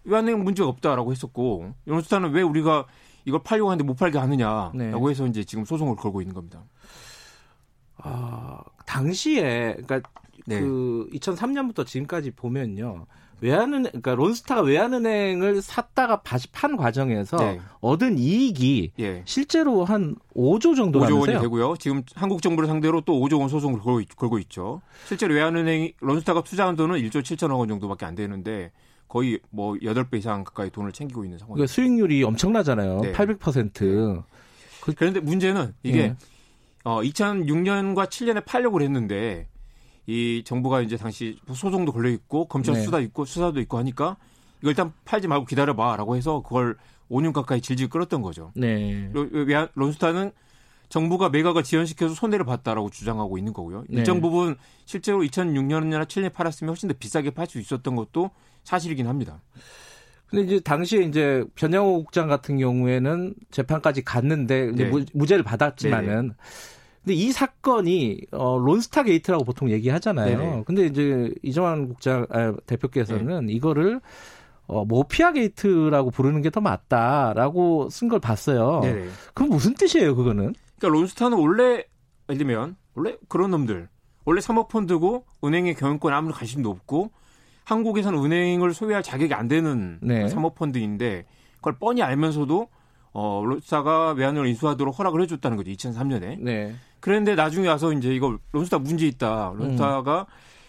외환은행 0.04 0.42
문제가 0.44 0.68
없다라고 0.68 1.12
했었고 1.12 1.74
론스타는 1.86 2.30
왜 2.32 2.42
우리가 2.42 2.86
이걸 3.24 3.42
팔려고 3.42 3.70
하는데 3.70 3.84
못 3.84 3.94
팔게 3.94 4.18
하느냐라고 4.18 4.76
네. 4.78 4.92
해서 5.10 5.26
이제 5.26 5.44
지금 5.44 5.64
소송을 5.64 5.96
걸고 5.96 6.20
있는 6.22 6.34
겁니다. 6.34 6.62
아, 7.98 8.60
당시에 8.86 9.76
그러니까 9.84 10.00
네. 10.46 10.60
그 10.60 11.08
2003년부터 11.12 11.86
지금까지 11.86 12.30
보면요. 12.32 13.06
외환은 13.42 13.84
그러니까 13.84 14.14
론스타가 14.14 14.60
외환은행을 14.60 15.62
샀다가 15.62 16.20
다시 16.22 16.46
판 16.48 16.76
과정에서 16.76 17.38
네. 17.38 17.60
얻은 17.80 18.18
이익이 18.18 18.92
예. 19.00 19.22
실제로 19.24 19.84
한 19.84 20.14
5조 20.36 20.76
정도 20.76 21.00
5조 21.00 21.20
원이 21.20 21.40
되고요. 21.40 21.76
지금 21.78 22.02
한국 22.14 22.42
정부를 22.42 22.68
상대로 22.68 23.00
또 23.00 23.14
5조 23.18 23.40
원 23.40 23.48
소송을 23.48 23.80
걸고, 23.80 24.38
있- 24.38 24.42
있죠. 24.44 24.82
실제로 25.06 25.32
외환은행이 25.34 25.94
론스타가 26.00 26.42
투자한 26.42 26.76
돈은 26.76 26.96
1조 26.98 27.22
7천억 27.22 27.58
원 27.58 27.68
정도밖에 27.68 28.04
안 28.04 28.14
되는데 28.14 28.72
거의 29.10 29.40
뭐 29.50 29.74
8배 29.74 30.18
이상 30.18 30.44
가까이 30.44 30.70
돈을 30.70 30.92
챙기고 30.92 31.24
있는 31.24 31.36
상황입니다. 31.36 31.54
그러니까 31.54 31.72
수익률이 31.72 32.22
엄청나잖아요. 32.22 33.00
네. 33.00 33.12
800%. 33.12 34.22
그런데 34.96 35.18
문제는 35.18 35.74
이게 35.82 35.98
예. 35.98 36.16
어, 36.84 37.02
2006년과 37.02 38.06
7년에 38.06 38.44
팔려고 38.44 38.80
했는데 38.80 39.48
이 40.06 40.42
정부가 40.44 40.80
이제 40.80 40.96
당시 40.96 41.36
소송도 41.52 41.92
걸려 41.92 42.08
있고 42.10 42.46
검찰 42.46 42.74
네. 42.74 42.82
수사 42.82 43.00
있고 43.00 43.24
수사도 43.24 43.60
있고 43.60 43.78
하니까 43.78 44.16
이거 44.62 44.70
일단 44.70 44.92
팔지 45.04 45.26
말고 45.26 45.44
기다려 45.44 45.74
봐라고 45.74 46.14
해서 46.14 46.40
그걸 46.42 46.76
5년 47.10 47.32
가까이 47.32 47.60
질질 47.60 47.88
끌었던 47.88 48.22
거죠. 48.22 48.52
네. 48.54 49.10
론스타는 49.74 50.30
정부가 50.88 51.30
매각을 51.30 51.64
지연시켜서 51.64 52.14
손해를 52.14 52.44
봤다라고 52.44 52.90
주장하고 52.90 53.38
있는 53.38 53.52
거고요. 53.52 53.84
네. 53.88 53.98
일정 53.98 54.20
부분 54.20 54.56
실제로 54.84 55.18
2006년이나 55.22 56.04
7년에 56.04 56.32
팔았으면 56.32 56.68
훨씬 56.68 56.88
더 56.88 56.94
비싸게 56.96 57.30
팔 57.30 57.48
수 57.48 57.58
있었던 57.58 57.96
것도 57.96 58.30
사실이긴 58.64 59.06
합니다. 59.06 59.42
근데 60.26 60.44
이제 60.44 60.60
당시에 60.60 61.02
이제 61.02 61.44
변양호 61.56 62.04
국장 62.04 62.28
같은 62.28 62.58
경우에는 62.58 63.34
재판까지 63.50 64.02
갔는데 64.04 64.70
이제 64.74 64.84
네. 64.84 64.90
무, 64.90 65.04
무죄를 65.12 65.42
받았지만은 65.42 66.34
근데 67.02 67.14
이 67.14 67.32
사건이 67.32 68.20
어 68.32 68.58
론스타 68.58 69.02
게이트라고 69.04 69.42
보통 69.44 69.70
얘기하잖아요. 69.70 70.38
네네. 70.38 70.62
근데 70.66 70.86
이제 70.86 71.32
이정환 71.42 71.88
국장 71.88 72.26
아, 72.30 72.54
대표께서는 72.66 73.46
네. 73.46 73.52
이거를 73.54 74.00
어 74.66 74.84
모피아 74.84 75.32
게이트라고 75.32 76.10
부르는 76.10 76.42
게 76.42 76.50
더 76.50 76.60
맞다라고 76.60 77.88
쓴 77.90 78.08
걸 78.08 78.20
봤어요. 78.20 78.80
네네. 78.82 79.08
그럼 79.34 79.50
무슨 79.50 79.74
뜻이에요, 79.74 80.14
그거는? 80.14 80.54
그러니까 80.78 80.98
론스타는 81.00 81.38
원래 81.38 81.84
예를 82.28 82.38
들면 82.38 82.76
원래 82.94 83.16
그런 83.28 83.50
놈들 83.50 83.88
원래 84.24 84.40
사모펀드고 84.40 85.24
은행의 85.42 85.74
경영권 85.74 86.12
아무런 86.12 86.32
관심도 86.34 86.70
없고 86.70 87.10
한국에서는 87.70 88.18
은행을 88.24 88.74
소유할 88.74 89.02
자격이 89.02 89.32
안 89.32 89.46
되는 89.46 89.98
네. 90.02 90.28
사모펀드인데 90.28 91.24
그걸 91.56 91.78
뻔히 91.78 92.02
알면서도 92.02 92.68
어 93.12 93.42
론스타가 93.44 94.12
외환을 94.12 94.46
인수하도록 94.46 94.98
허락을 94.98 95.22
해줬다는 95.22 95.56
거죠 95.56 95.70
2003년에 95.70 96.40
네. 96.40 96.74
그런데 96.98 97.36
나중에 97.36 97.68
와서 97.68 97.92
이제 97.92 98.12
이거 98.14 98.36
론스타 98.52 98.78
문제 98.80 99.06
있다 99.06 99.52
론스타가 99.56 100.26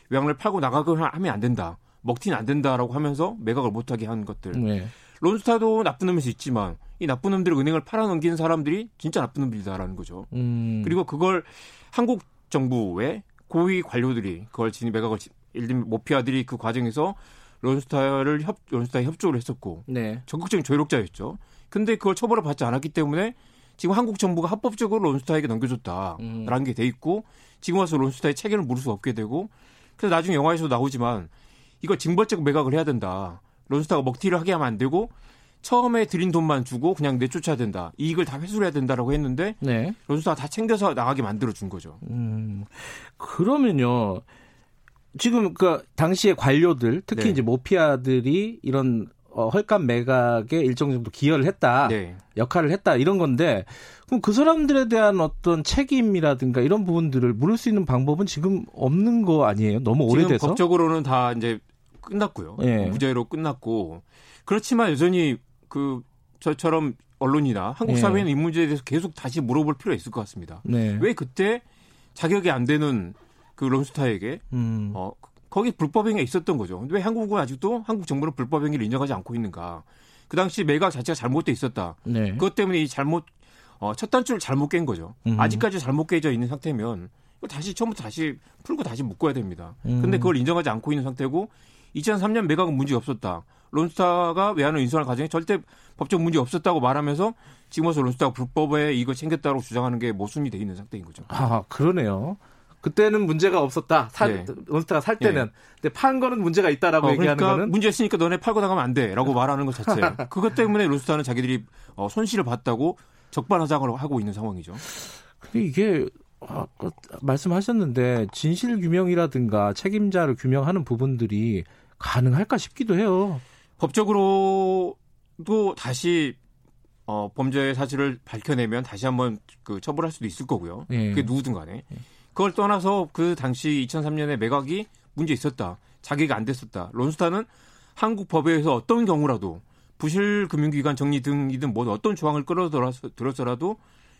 외환을 0.09 0.35
팔고 0.35 0.59
나가고 0.59 0.95
하면 0.95 1.31
안 1.33 1.39
된다 1.39 1.77
먹튀는 2.01 2.37
안 2.37 2.45
된다라고 2.45 2.93
하면서 2.93 3.35
매각을 3.39 3.71
못하게 3.71 4.05
한 4.05 4.23
것들 4.23 4.51
네. 4.53 4.85
론스타도 5.21 5.81
나쁜 5.83 6.07
놈일 6.07 6.21
수 6.21 6.29
있지만 6.29 6.77
이 6.99 7.07
나쁜 7.07 7.31
놈들을 7.31 7.57
은행을 7.57 7.81
팔아넘기는 7.81 8.37
사람들이 8.37 8.89
진짜 8.99 9.21
나쁜 9.21 9.41
놈들이다라는 9.41 9.95
거죠. 9.95 10.27
음. 10.33 10.81
그리고 10.83 11.03
그걸 11.03 11.43
한국 11.91 12.21
정부의 12.51 13.23
고위 13.47 13.81
관료들이 13.81 14.45
그걸 14.51 14.71
진입 14.71 14.93
매각을 14.93 15.17
지- 15.17 15.29
예를 15.55 15.67
들면 15.67 15.89
모피 15.89 16.15
아들이 16.15 16.45
그 16.45 16.57
과정에서 16.57 17.15
론스타를 17.61 18.41
협 18.41 18.57
론스타에 18.69 19.03
협조를 19.03 19.37
했었고 19.37 19.83
네. 19.87 20.21
적극적인 20.25 20.63
조력자였죠. 20.63 21.37
근데 21.69 21.95
그걸 21.95 22.15
처벌을 22.15 22.43
받지 22.43 22.63
않았기 22.63 22.89
때문에 22.89 23.35
지금 23.77 23.95
한국 23.95 24.19
정부가 24.19 24.47
합법적으로 24.47 25.01
론스타에게 25.03 25.47
넘겨줬다라는 25.47 26.19
음. 26.19 26.63
게돼 26.63 26.85
있고 26.85 27.23
지금 27.61 27.79
와서 27.79 27.97
론스타의 27.97 28.35
책임을 28.35 28.63
물을 28.63 28.81
수 28.81 28.91
없게 28.91 29.13
되고 29.13 29.49
그래서 29.95 30.15
나중에 30.15 30.35
영화에서도 30.35 30.67
나오지만 30.67 31.29
이거 31.81 31.95
징벌적 31.95 32.43
매각을 32.43 32.73
해야 32.73 32.83
된다. 32.83 33.41
론스타가 33.69 34.01
먹튀를 34.01 34.39
하게 34.39 34.51
하면 34.51 34.67
안 34.67 34.77
되고 34.77 35.09
처음에 35.61 36.05
들인 36.05 36.31
돈만 36.31 36.65
주고 36.65 36.93
그냥 36.93 37.19
내쫓아야 37.19 37.55
된다. 37.55 37.91
이익을 37.97 38.25
다 38.25 38.39
회수를 38.39 38.65
해야 38.65 38.71
된다라고 38.71 39.13
했는데 39.13 39.55
네. 39.59 39.93
론스타가 40.07 40.35
다 40.35 40.47
챙겨서 40.47 40.93
나가게 40.93 41.21
만들어 41.21 41.51
준 41.51 41.69
거죠. 41.69 41.99
음, 42.09 42.65
그러면요. 43.17 44.21
지금 45.17 45.53
그 45.53 45.83
당시의 45.95 46.35
관료들, 46.35 47.03
특히 47.05 47.25
네. 47.25 47.29
이제 47.29 47.41
모피아들이 47.41 48.59
이런 48.61 49.07
어, 49.33 49.47
헐값 49.47 49.83
매각에 49.83 50.59
일정 50.59 50.91
정도 50.91 51.09
기여를 51.09 51.45
했다, 51.45 51.87
네. 51.87 52.17
역할을 52.35 52.69
했다 52.71 52.97
이런 52.97 53.17
건데, 53.17 53.63
그럼 54.07 54.19
그 54.19 54.33
사람들에 54.33 54.89
대한 54.89 55.21
어떤 55.21 55.63
책임이라든가 55.63 56.59
이런 56.59 56.83
부분들을 56.83 57.31
물을 57.33 57.55
수 57.57 57.69
있는 57.69 57.85
방법은 57.85 58.25
지금 58.25 58.65
없는 58.73 59.23
거 59.23 59.45
아니에요? 59.45 59.79
너무 59.83 60.03
오래돼서. 60.03 60.47
법적으로는 60.47 61.03
다 61.03 61.31
이제 61.31 61.59
끝났고요. 62.01 62.57
예. 62.63 62.87
무죄로 62.87 63.25
끝났고 63.25 64.01
그렇지만 64.43 64.91
여전히 64.91 65.37
그 65.69 66.01
저처럼 66.39 66.95
언론이나 67.19 67.73
한국 67.77 67.95
예. 67.95 67.99
사회는 67.99 68.29
이 68.29 68.35
문제에 68.35 68.65
대해서 68.65 68.83
계속 68.83 69.15
다시 69.15 69.39
물어볼 69.39 69.75
필요가 69.75 69.95
있을 69.95 70.11
것 70.11 70.21
같습니다. 70.21 70.61
네. 70.65 70.97
왜 70.99 71.13
그때 71.13 71.61
자격이 72.15 72.51
안 72.51 72.65
되는 72.65 73.13
그 73.61 73.65
론스타에게 73.65 74.39
음. 74.53 74.91
어 74.95 75.11
거기 75.51 75.69
불법 75.69 76.07
행위가 76.07 76.23
있었던 76.23 76.57
거죠. 76.57 76.79
근데 76.79 76.95
왜 76.95 77.01
한국은 77.01 77.39
아직도 77.39 77.83
한국 77.85 78.07
정부는 78.07 78.33
불법 78.33 78.65
행위를 78.65 78.83
인정하지 78.83 79.13
않고 79.13 79.35
있는가? 79.35 79.83
그 80.27 80.35
당시 80.35 80.63
매각 80.63 80.89
자체가 80.89 81.13
잘못돼 81.13 81.51
있었다. 81.51 81.93
네. 82.03 82.31
그것 82.31 82.55
때문에 82.55 82.79
이 82.79 82.87
잘못 82.87 83.23
어, 83.77 83.93
첫 83.93 84.09
단추를 84.09 84.39
잘못 84.39 84.69
깬 84.69 84.87
거죠. 84.87 85.13
음. 85.27 85.39
아직까지 85.39 85.77
잘못 85.77 86.07
깨져 86.07 86.31
있는 86.31 86.47
상태면 86.47 87.09
이거 87.37 87.47
다시 87.47 87.75
처음부터 87.75 88.01
다시 88.01 88.35
풀고 88.63 88.81
다시 88.81 89.03
묶어야 89.03 89.33
됩니다. 89.33 89.75
음. 89.85 90.01
근데 90.01 90.17
그걸 90.17 90.37
인정하지 90.37 90.69
않고 90.69 90.91
있는 90.91 91.03
상태고 91.03 91.49
2003년 91.95 92.47
매각은 92.47 92.73
문제 92.75 92.95
없었다. 92.95 93.43
론스타가 93.69 94.53
외환을 94.53 94.79
인수하는 94.79 95.07
과정에 95.07 95.27
절대 95.27 95.59
법적 95.97 96.19
문제 96.19 96.39
없었다고 96.39 96.79
말하면서 96.79 97.35
지금 97.69 97.85
와서 97.85 98.01
론스타가 98.01 98.33
불법에 98.33 98.95
이거 98.95 99.13
챙겼다고 99.13 99.59
주장하는 99.61 99.99
게 99.99 100.11
모순이 100.11 100.49
돼 100.49 100.57
있는 100.57 100.75
상태인 100.75 101.05
거죠. 101.05 101.23
아, 101.27 101.61
그러네요. 101.69 102.37
그때는 102.81 103.25
문제가 103.25 103.61
없었다. 103.61 104.09
살, 104.11 104.45
네. 104.45 104.53
론스타가 104.65 105.01
살 105.01 105.17
때는. 105.17 105.51
근데 105.75 105.93
판 105.93 106.19
거는 106.19 106.41
문제가 106.41 106.69
있다라고 106.69 107.07
어, 107.07 107.11
얘기하는 107.11 107.37
그러니까 107.37 107.55
거는. 107.55 107.71
문제 107.71 107.87
있으니까 107.89 108.17
너네 108.17 108.37
팔고 108.37 108.59
나가면 108.59 108.83
안 108.83 108.93
돼라고 108.93 109.33
말하는 109.33 109.65
것 109.65 109.75
자체. 109.75 110.01
그것 110.29 110.55
때문에 110.55 110.87
론스타는 110.87 111.23
자기들이 111.23 111.63
어, 111.95 112.09
손실을 112.09 112.43
봤다고 112.43 112.97
적반하장을 113.29 113.95
하고 113.95 114.19
있는 114.19 114.33
상황이죠. 114.33 114.73
근데 115.39 115.65
이게 115.65 116.05
아, 116.41 116.65
그, 116.77 116.89
말씀하셨는데 117.21 118.27
진실 118.33 118.79
규명이라든가 118.79 119.73
책임자를 119.73 120.35
규명하는 120.35 120.83
부분들이 120.83 121.63
가능할까 121.99 122.57
싶기도 122.57 122.97
해요. 122.97 123.39
법적으로도 123.77 125.75
다시 125.77 126.35
어, 127.05 127.29
범죄 127.33 127.73
사실을 127.73 128.19
밝혀내면 128.25 128.83
다시 128.83 129.05
한번 129.05 129.37
그 129.63 129.81
처벌할 129.81 130.11
수도 130.11 130.25
있을 130.25 130.47
거고요. 130.47 130.87
예. 130.91 131.09
그게 131.09 131.23
누구든 131.23 131.53
간에. 131.53 131.83
그걸 132.33 132.53
떠나서 132.53 133.09
그 133.13 133.35
당시 133.35 133.85
2003년에 133.87 134.37
매각이 134.37 134.87
문제 135.13 135.33
있었다. 135.33 135.77
자기가 136.01 136.35
안 136.35 136.45
됐었다. 136.45 136.89
론스타는 136.93 137.45
한국 137.93 138.27
법에서 138.27 138.73
어떤 138.73 139.05
경우라도 139.05 139.61
부실 139.97 140.47
금융기관 140.47 140.95
정리 140.95 141.21
등이든 141.21 141.73
뭐 141.73 141.87
어떤 141.91 142.15
조항을 142.15 142.43
끌어들어서라도 142.43 143.77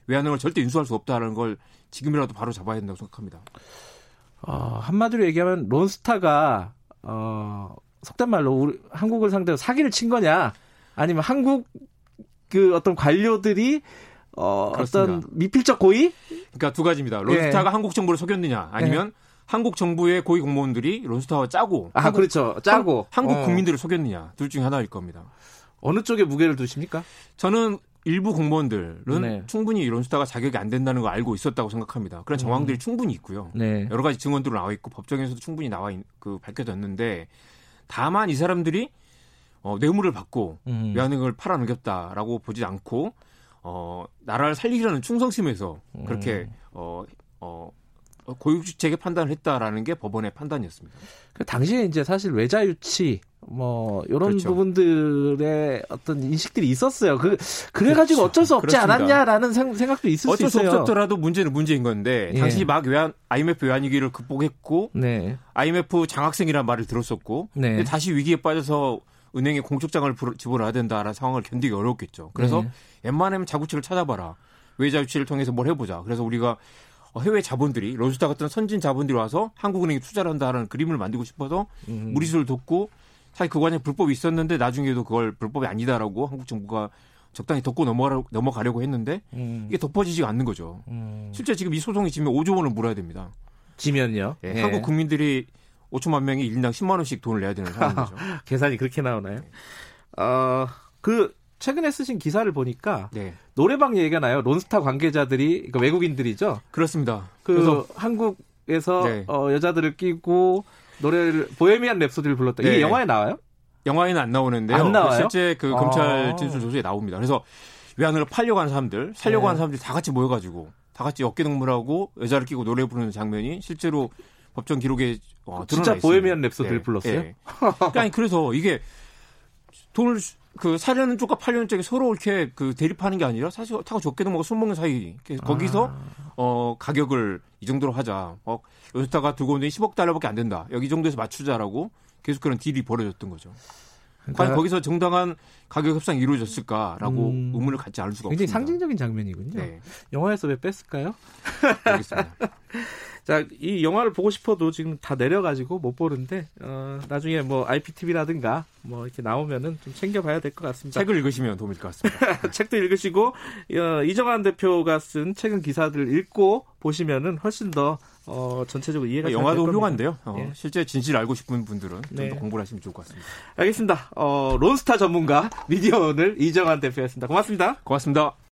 외환을 0.08 0.38
절대 0.38 0.62
인수할 0.62 0.86
수 0.86 0.94
없다는 0.94 1.34
걸 1.34 1.58
지금이라도 1.89 2.34
바로 2.34 2.51
잡아야 2.51 2.80
된다고 2.80 2.98
생각합니다. 2.98 3.39
어, 4.41 4.80
한마디로 4.82 5.25
얘기하면 5.25 5.68
론스타가 5.70 6.74
어, 7.03 7.75
속된 8.03 8.30
말로 8.30 8.53
우리 8.53 8.80
한국을 8.91 9.30
상대로 9.30 9.58
사기를 9.58 9.91
친 9.91 10.10
거냐 10.10 10.53
아니면 10.96 11.24
한국 11.24 11.68
그 12.50 12.75
어떤 12.75 12.96
관료들이 12.96 13.82
어, 14.38 14.71
그렇습니다. 14.73 15.15
어떤 15.17 15.23
미필적 15.31 15.79
고의? 15.79 16.13
그러니까 16.29 16.71
두 16.73 16.83
가지입니다. 16.83 17.21
론스타가 17.21 17.69
예. 17.69 17.71
한국 17.71 17.93
정부를 17.93 18.17
속였느냐 18.17 18.69
아니면 18.71 19.13
한국 19.45 19.75
정부의 19.75 20.23
고위 20.23 20.39
공무원들이 20.41 21.01
론스타와 21.05 21.50
짜고 21.50 21.91
아, 21.93 22.11
그렇죠. 22.11 22.55
짜고 22.63 23.07
한 23.09 23.25
국 23.25 23.38
어. 23.38 23.45
국민들을 23.45 23.77
속였느냐 23.77 24.33
둘 24.38 24.50
중에 24.50 24.61
하나일 24.63 24.88
겁니다. 24.88 25.23
어느 25.81 26.03
쪽에 26.03 26.23
무게를 26.23 26.55
두십니까? 26.55 27.03
저는 27.38 27.79
일부 28.05 28.33
공무원들은 28.33 29.21
네. 29.21 29.43
충분히 29.47 29.88
론스타가 29.88 30.25
자격이 30.25 30.57
안 30.57 30.69
된다는 30.69 31.01
걸 31.01 31.11
알고 31.11 31.35
있었다고 31.35 31.69
생각합니다. 31.69 32.23
그런 32.25 32.38
정황들이 32.39 32.79
충분히 32.79 33.13
있고요. 33.13 33.51
네. 33.53 33.88
여러 33.91 34.01
가지 34.01 34.17
증언들로 34.17 34.55
나와 34.55 34.71
있고 34.73 34.89
법정에서도 34.89 35.39
충분히 35.39 35.69
나와 35.69 35.91
있, 35.91 36.00
그 36.19 36.38
밝혀졌는데 36.39 37.27
다만 37.88 38.29
이 38.29 38.35
사람들이 38.35 38.89
어, 39.63 39.77
뇌물을 39.79 40.11
받고 40.13 40.57
음. 40.67 40.93
외환은행을 40.95 41.33
팔아넘겼다라고 41.33 42.39
보지 42.39 42.65
않고 42.65 43.13
어, 43.63 44.06
나라를 44.20 44.56
살리려는 44.56 45.01
충성심에서 45.01 45.80
그렇게 46.06 46.48
음. 46.48 46.53
어, 46.72 47.03
어, 47.39 47.72
고육직책의 48.25 48.98
판단을 48.98 49.32
했다라는 49.32 49.84
게 49.84 49.94
법원의 49.96 50.32
판단이었습니다. 50.32 50.98
그 51.34 51.46
당시에 51.46 51.84
이제 51.86 52.03
사실 52.03 52.32
외자 52.32 52.65
유치 52.65 53.22
뭐 53.48 54.03
이런 54.08 54.30
그렇죠. 54.30 54.50
부분들의 54.50 55.84
어떤 55.89 56.22
인식들이 56.22 56.70
있었어요. 56.70 57.18
그 57.18 57.38
그래가지고 57.74 58.18
그렇죠. 58.22 58.30
어쩔 58.30 58.46
수 58.46 58.56
없지 58.56 58.68
그렇습니다. 58.68 58.94
않았냐라는 58.94 59.53
생, 59.53 59.88
각도 59.88 60.08
있을 60.08 60.30
어쩔 60.30 60.50
수수 60.50 60.60
있어요. 60.60 60.82
없었더라도 60.82 61.18
문제는 61.18 61.51
문제인 61.51 61.82
건데 61.82 62.32
예. 62.36 62.39
당시 62.39 62.63
막 62.65 62.86
외환 62.86 63.13
IMF 63.30 63.65
외환위기를 63.65 64.12
극복했고 64.12 64.91
네, 64.94 65.38
IMF 65.56 66.06
장학생이라는 66.08 66.65
말을 66.65 66.86
들었었고 66.86 67.50
네. 67.56 67.84
다시 67.84 68.13
위기에 68.13 68.36
빠져서 68.36 69.01
은행에 69.35 69.61
공적장을 69.61 70.13
지불해야 70.38 70.71
된다라는 70.71 71.13
상황을 71.13 71.41
견디기 71.41 71.73
어렵겠죠. 71.73 72.31
그래서 72.33 72.61
네. 72.61 72.71
웬만하면 73.03 73.45
자구치를 73.45 73.81
찾아봐라. 73.81 74.35
외자 74.77 75.00
유치를 75.00 75.25
통해서 75.25 75.51
뭘 75.51 75.67
해보자. 75.67 76.01
그래서 76.03 76.23
우리가 76.23 76.57
해외 77.19 77.41
자본들이 77.41 77.95
로스타 77.95 78.27
같은 78.27 78.47
선진 78.47 78.79
자본들이 78.79 79.17
와서 79.17 79.51
한국은행에 79.55 80.00
투자를 80.00 80.31
한다라는 80.31 80.67
그림을 80.67 80.97
만들고 80.97 81.23
싶어서 81.23 81.67
음. 81.89 82.11
무리수를 82.13 82.45
뒀고 82.45 82.89
사실 83.33 83.50
그 83.50 83.59
과정에 83.59 83.81
불법이 83.81 84.11
있었는데 84.11 84.57
나중에도 84.57 85.03
그걸 85.03 85.33
불법이 85.33 85.67
아니다라고 85.67 86.25
한국 86.27 86.47
정부가 86.47 86.89
적당히 87.33 87.61
덮고 87.61 87.85
넘어가려, 87.85 88.25
넘어가려고 88.29 88.81
했는데 88.81 89.21
음, 89.33 89.65
이게 89.69 89.77
덮어지지가 89.77 90.27
않는 90.27 90.45
거죠. 90.45 90.83
음. 90.89 91.31
실제 91.33 91.55
지금 91.55 91.73
이 91.73 91.79
소송이 91.79 92.11
지면 92.11 92.33
5조 92.33 92.57
원을 92.57 92.71
물어야 92.71 92.93
됩니다. 92.93 93.31
지면요. 93.77 94.35
예, 94.43 94.53
예. 94.55 94.61
한국 94.61 94.81
국민들이 94.81 95.47
5천만 95.91 96.24
명이 96.24 96.50
1인당 96.51 96.71
10만 96.71 96.91
원씩 96.91 97.21
돈을 97.21 97.41
내야 97.41 97.53
되는 97.53 97.71
상황이죠. 97.71 98.15
계산이 98.45 98.77
그렇게 98.77 99.01
나오나요? 99.01 99.41
어, 100.17 100.67
그 101.01 101.36
최근에 101.60 101.91
쓰신 101.91 102.17
기사를 102.17 102.50
보니까 102.51 103.10
네, 103.13 103.36
노래방 103.55 103.98
얘기가 103.98 104.19
나요. 104.19 104.41
론스타 104.41 104.81
관계자들이 104.81 105.57
그러니까 105.57 105.79
외국인들이죠. 105.79 106.62
그렇습니다. 106.71 107.29
그 107.43 107.53
그래서 107.53 107.86
한국에서 107.95 109.03
네. 109.03 109.25
어, 109.27 109.51
여자들을 109.51 109.95
끼고 109.95 110.65
노래를 111.00 111.50
보헤미안 111.60 112.00
랩소디를 112.00 112.38
불렀다. 112.38 112.63
이게 112.63 112.71
네. 112.71 112.81
영화에 112.81 113.05
나와요? 113.05 113.38
영화에는 113.86 114.21
안 114.21 114.31
나오는데요. 114.31 114.77
안 114.77 114.91
나와요? 114.91 115.17
실제 115.19 115.55
그 115.57 115.71
검찰 115.71 116.31
아. 116.31 116.36
진술 116.36 116.62
조서에 116.62 116.81
나옵니다. 116.81 117.17
그래서 117.17 117.43
외환으로 117.98 118.25
팔려고 118.25 118.60
하는 118.60 118.69
사람들, 118.69 119.13
살려고 119.15 119.43
네. 119.43 119.48
하는 119.48 119.57
사람들이 119.57 119.81
다 119.81 119.93
같이 119.93 120.12
모여가지고 120.12 120.71
다 120.93 121.03
같이 121.03 121.24
어깨 121.24 121.43
동무하고 121.43 122.12
여자를 122.21 122.45
끼고 122.45 122.63
노래 122.63 122.86
부르는 122.86 123.12
장면이 123.12 123.62
실제로 123.62 124.10
법정 124.53 124.79
기록에 124.79 125.17
어, 125.46 125.65
진짜 125.67 125.84
드러나 125.84 125.96
있습니다. 125.98 126.01
보헤미안 126.01 126.41
랩소디를 126.41 126.74
예, 126.75 126.81
불렀어요? 126.81 127.13
예. 127.13 127.36
그러니까 127.60 128.01
아니, 128.01 128.12
그래서 128.12 128.53
이게 128.53 128.81
돈을 129.93 130.20
주- 130.20 130.36
그 130.58 130.77
사려는 130.77 131.17
쪽과 131.17 131.36
팔려는 131.36 131.67
쪽이 131.70 131.81
서로 131.81 132.12
이렇게 132.13 132.51
그 132.53 132.75
대립하는 132.75 133.17
게 133.17 133.24
아니라 133.25 133.50
사실 133.50 133.81
타고 133.86 134.01
적게도 134.01 134.43
술 134.43 134.58
먹는 134.58 134.75
사이 134.75 135.15
거기서 135.43 135.88
아. 135.88 136.34
어 136.36 136.75
가격을 136.77 137.41
이 137.62 137.65
정도로 137.65 137.93
하자. 137.93 138.36
어 138.43 138.60
연스타가 138.93 139.36
들고 139.36 139.53
온 139.53 139.60
돈이 139.62 139.70
10억 139.70 139.96
달러밖에 139.96 140.27
안 140.27 140.36
된다. 140.36 140.67
여기 140.72 140.88
이 140.88 140.89
정도에서 140.89 141.15
맞추자라고 141.15 141.89
계속 142.22 142.41
그런 142.41 142.58
딜이 142.58 142.81
벌어졌던 142.84 143.29
거죠. 143.29 143.53
과연 144.25 144.36
그러니까 144.36 144.55
거기서 144.58 144.81
정당한 144.81 145.36
가격 145.70 145.96
협상이 145.96 146.20
이루어졌을까라고 146.20 147.29
음. 147.29 147.51
의문을 147.55 147.77
갖지 147.77 148.01
않을 148.01 148.13
수가 148.13 148.29
굉장히 148.29 148.43
없습니다. 148.46 148.60
상징적인 148.60 148.98
장면이군요. 148.98 149.51
네, 149.60 149.79
영화에서 150.13 150.48
왜 150.48 150.58
뺐을까요? 150.58 151.15
알겠습니다. 151.86 152.36
자, 153.23 153.45
이 153.59 153.83
영화를 153.83 154.13
보고 154.13 154.29
싶어도 154.29 154.71
지금 154.71 154.97
다 154.99 155.15
내려가지고 155.15 155.79
못 155.79 155.95
보는데 155.95 156.47
어, 156.59 156.99
나중에 157.07 157.41
뭐 157.41 157.65
IPTV라든가 157.67 158.65
뭐 158.81 159.05
이렇게 159.05 159.21
나오면은 159.21 159.77
좀 159.83 159.93
챙겨봐야 159.93 160.39
될 160.39 160.51
것 160.51 160.65
같습니다. 160.67 160.99
책을 160.99 161.15
읽으시면 161.17 161.55
도움일 161.57 161.77
것 161.79 161.89
같습니다. 161.95 162.41
책도 162.51 162.77
읽으시고 162.77 163.27
어, 163.27 164.03
이정환 164.03 164.41
대표가 164.41 164.99
쓴 164.99 165.35
최근 165.35 165.61
기사들을 165.61 166.11
읽고 166.17 166.65
보시면은 166.79 167.37
훨씬 167.37 167.69
더 167.71 167.99
어, 168.25 168.63
전체적으로 168.67 169.09
이해가 169.09 169.31
영화도. 169.31 169.65
훌륭한데요. 169.65 170.17
어, 170.25 170.35
예. 170.39 170.51
실제 170.53 170.83
진실 170.85 171.15
알고 171.15 171.35
싶은 171.35 171.63
분들은 171.65 172.01
네. 172.09 172.29
좀더 172.29 172.39
공부를 172.39 172.61
하시면 172.63 172.81
좋을 172.81 172.93
것 172.93 173.03
같습니다. 173.05 173.27
알겠습니다. 173.55 174.09
어, 174.15 174.57
론스타 174.59 174.97
전문가 174.97 175.49
미디어 175.67 175.99
오늘 175.99 176.35
이정환 176.41 176.79
대표였습니다. 176.79 177.27
고맙습니다. 177.27 177.77
고맙습니다. 177.83 178.41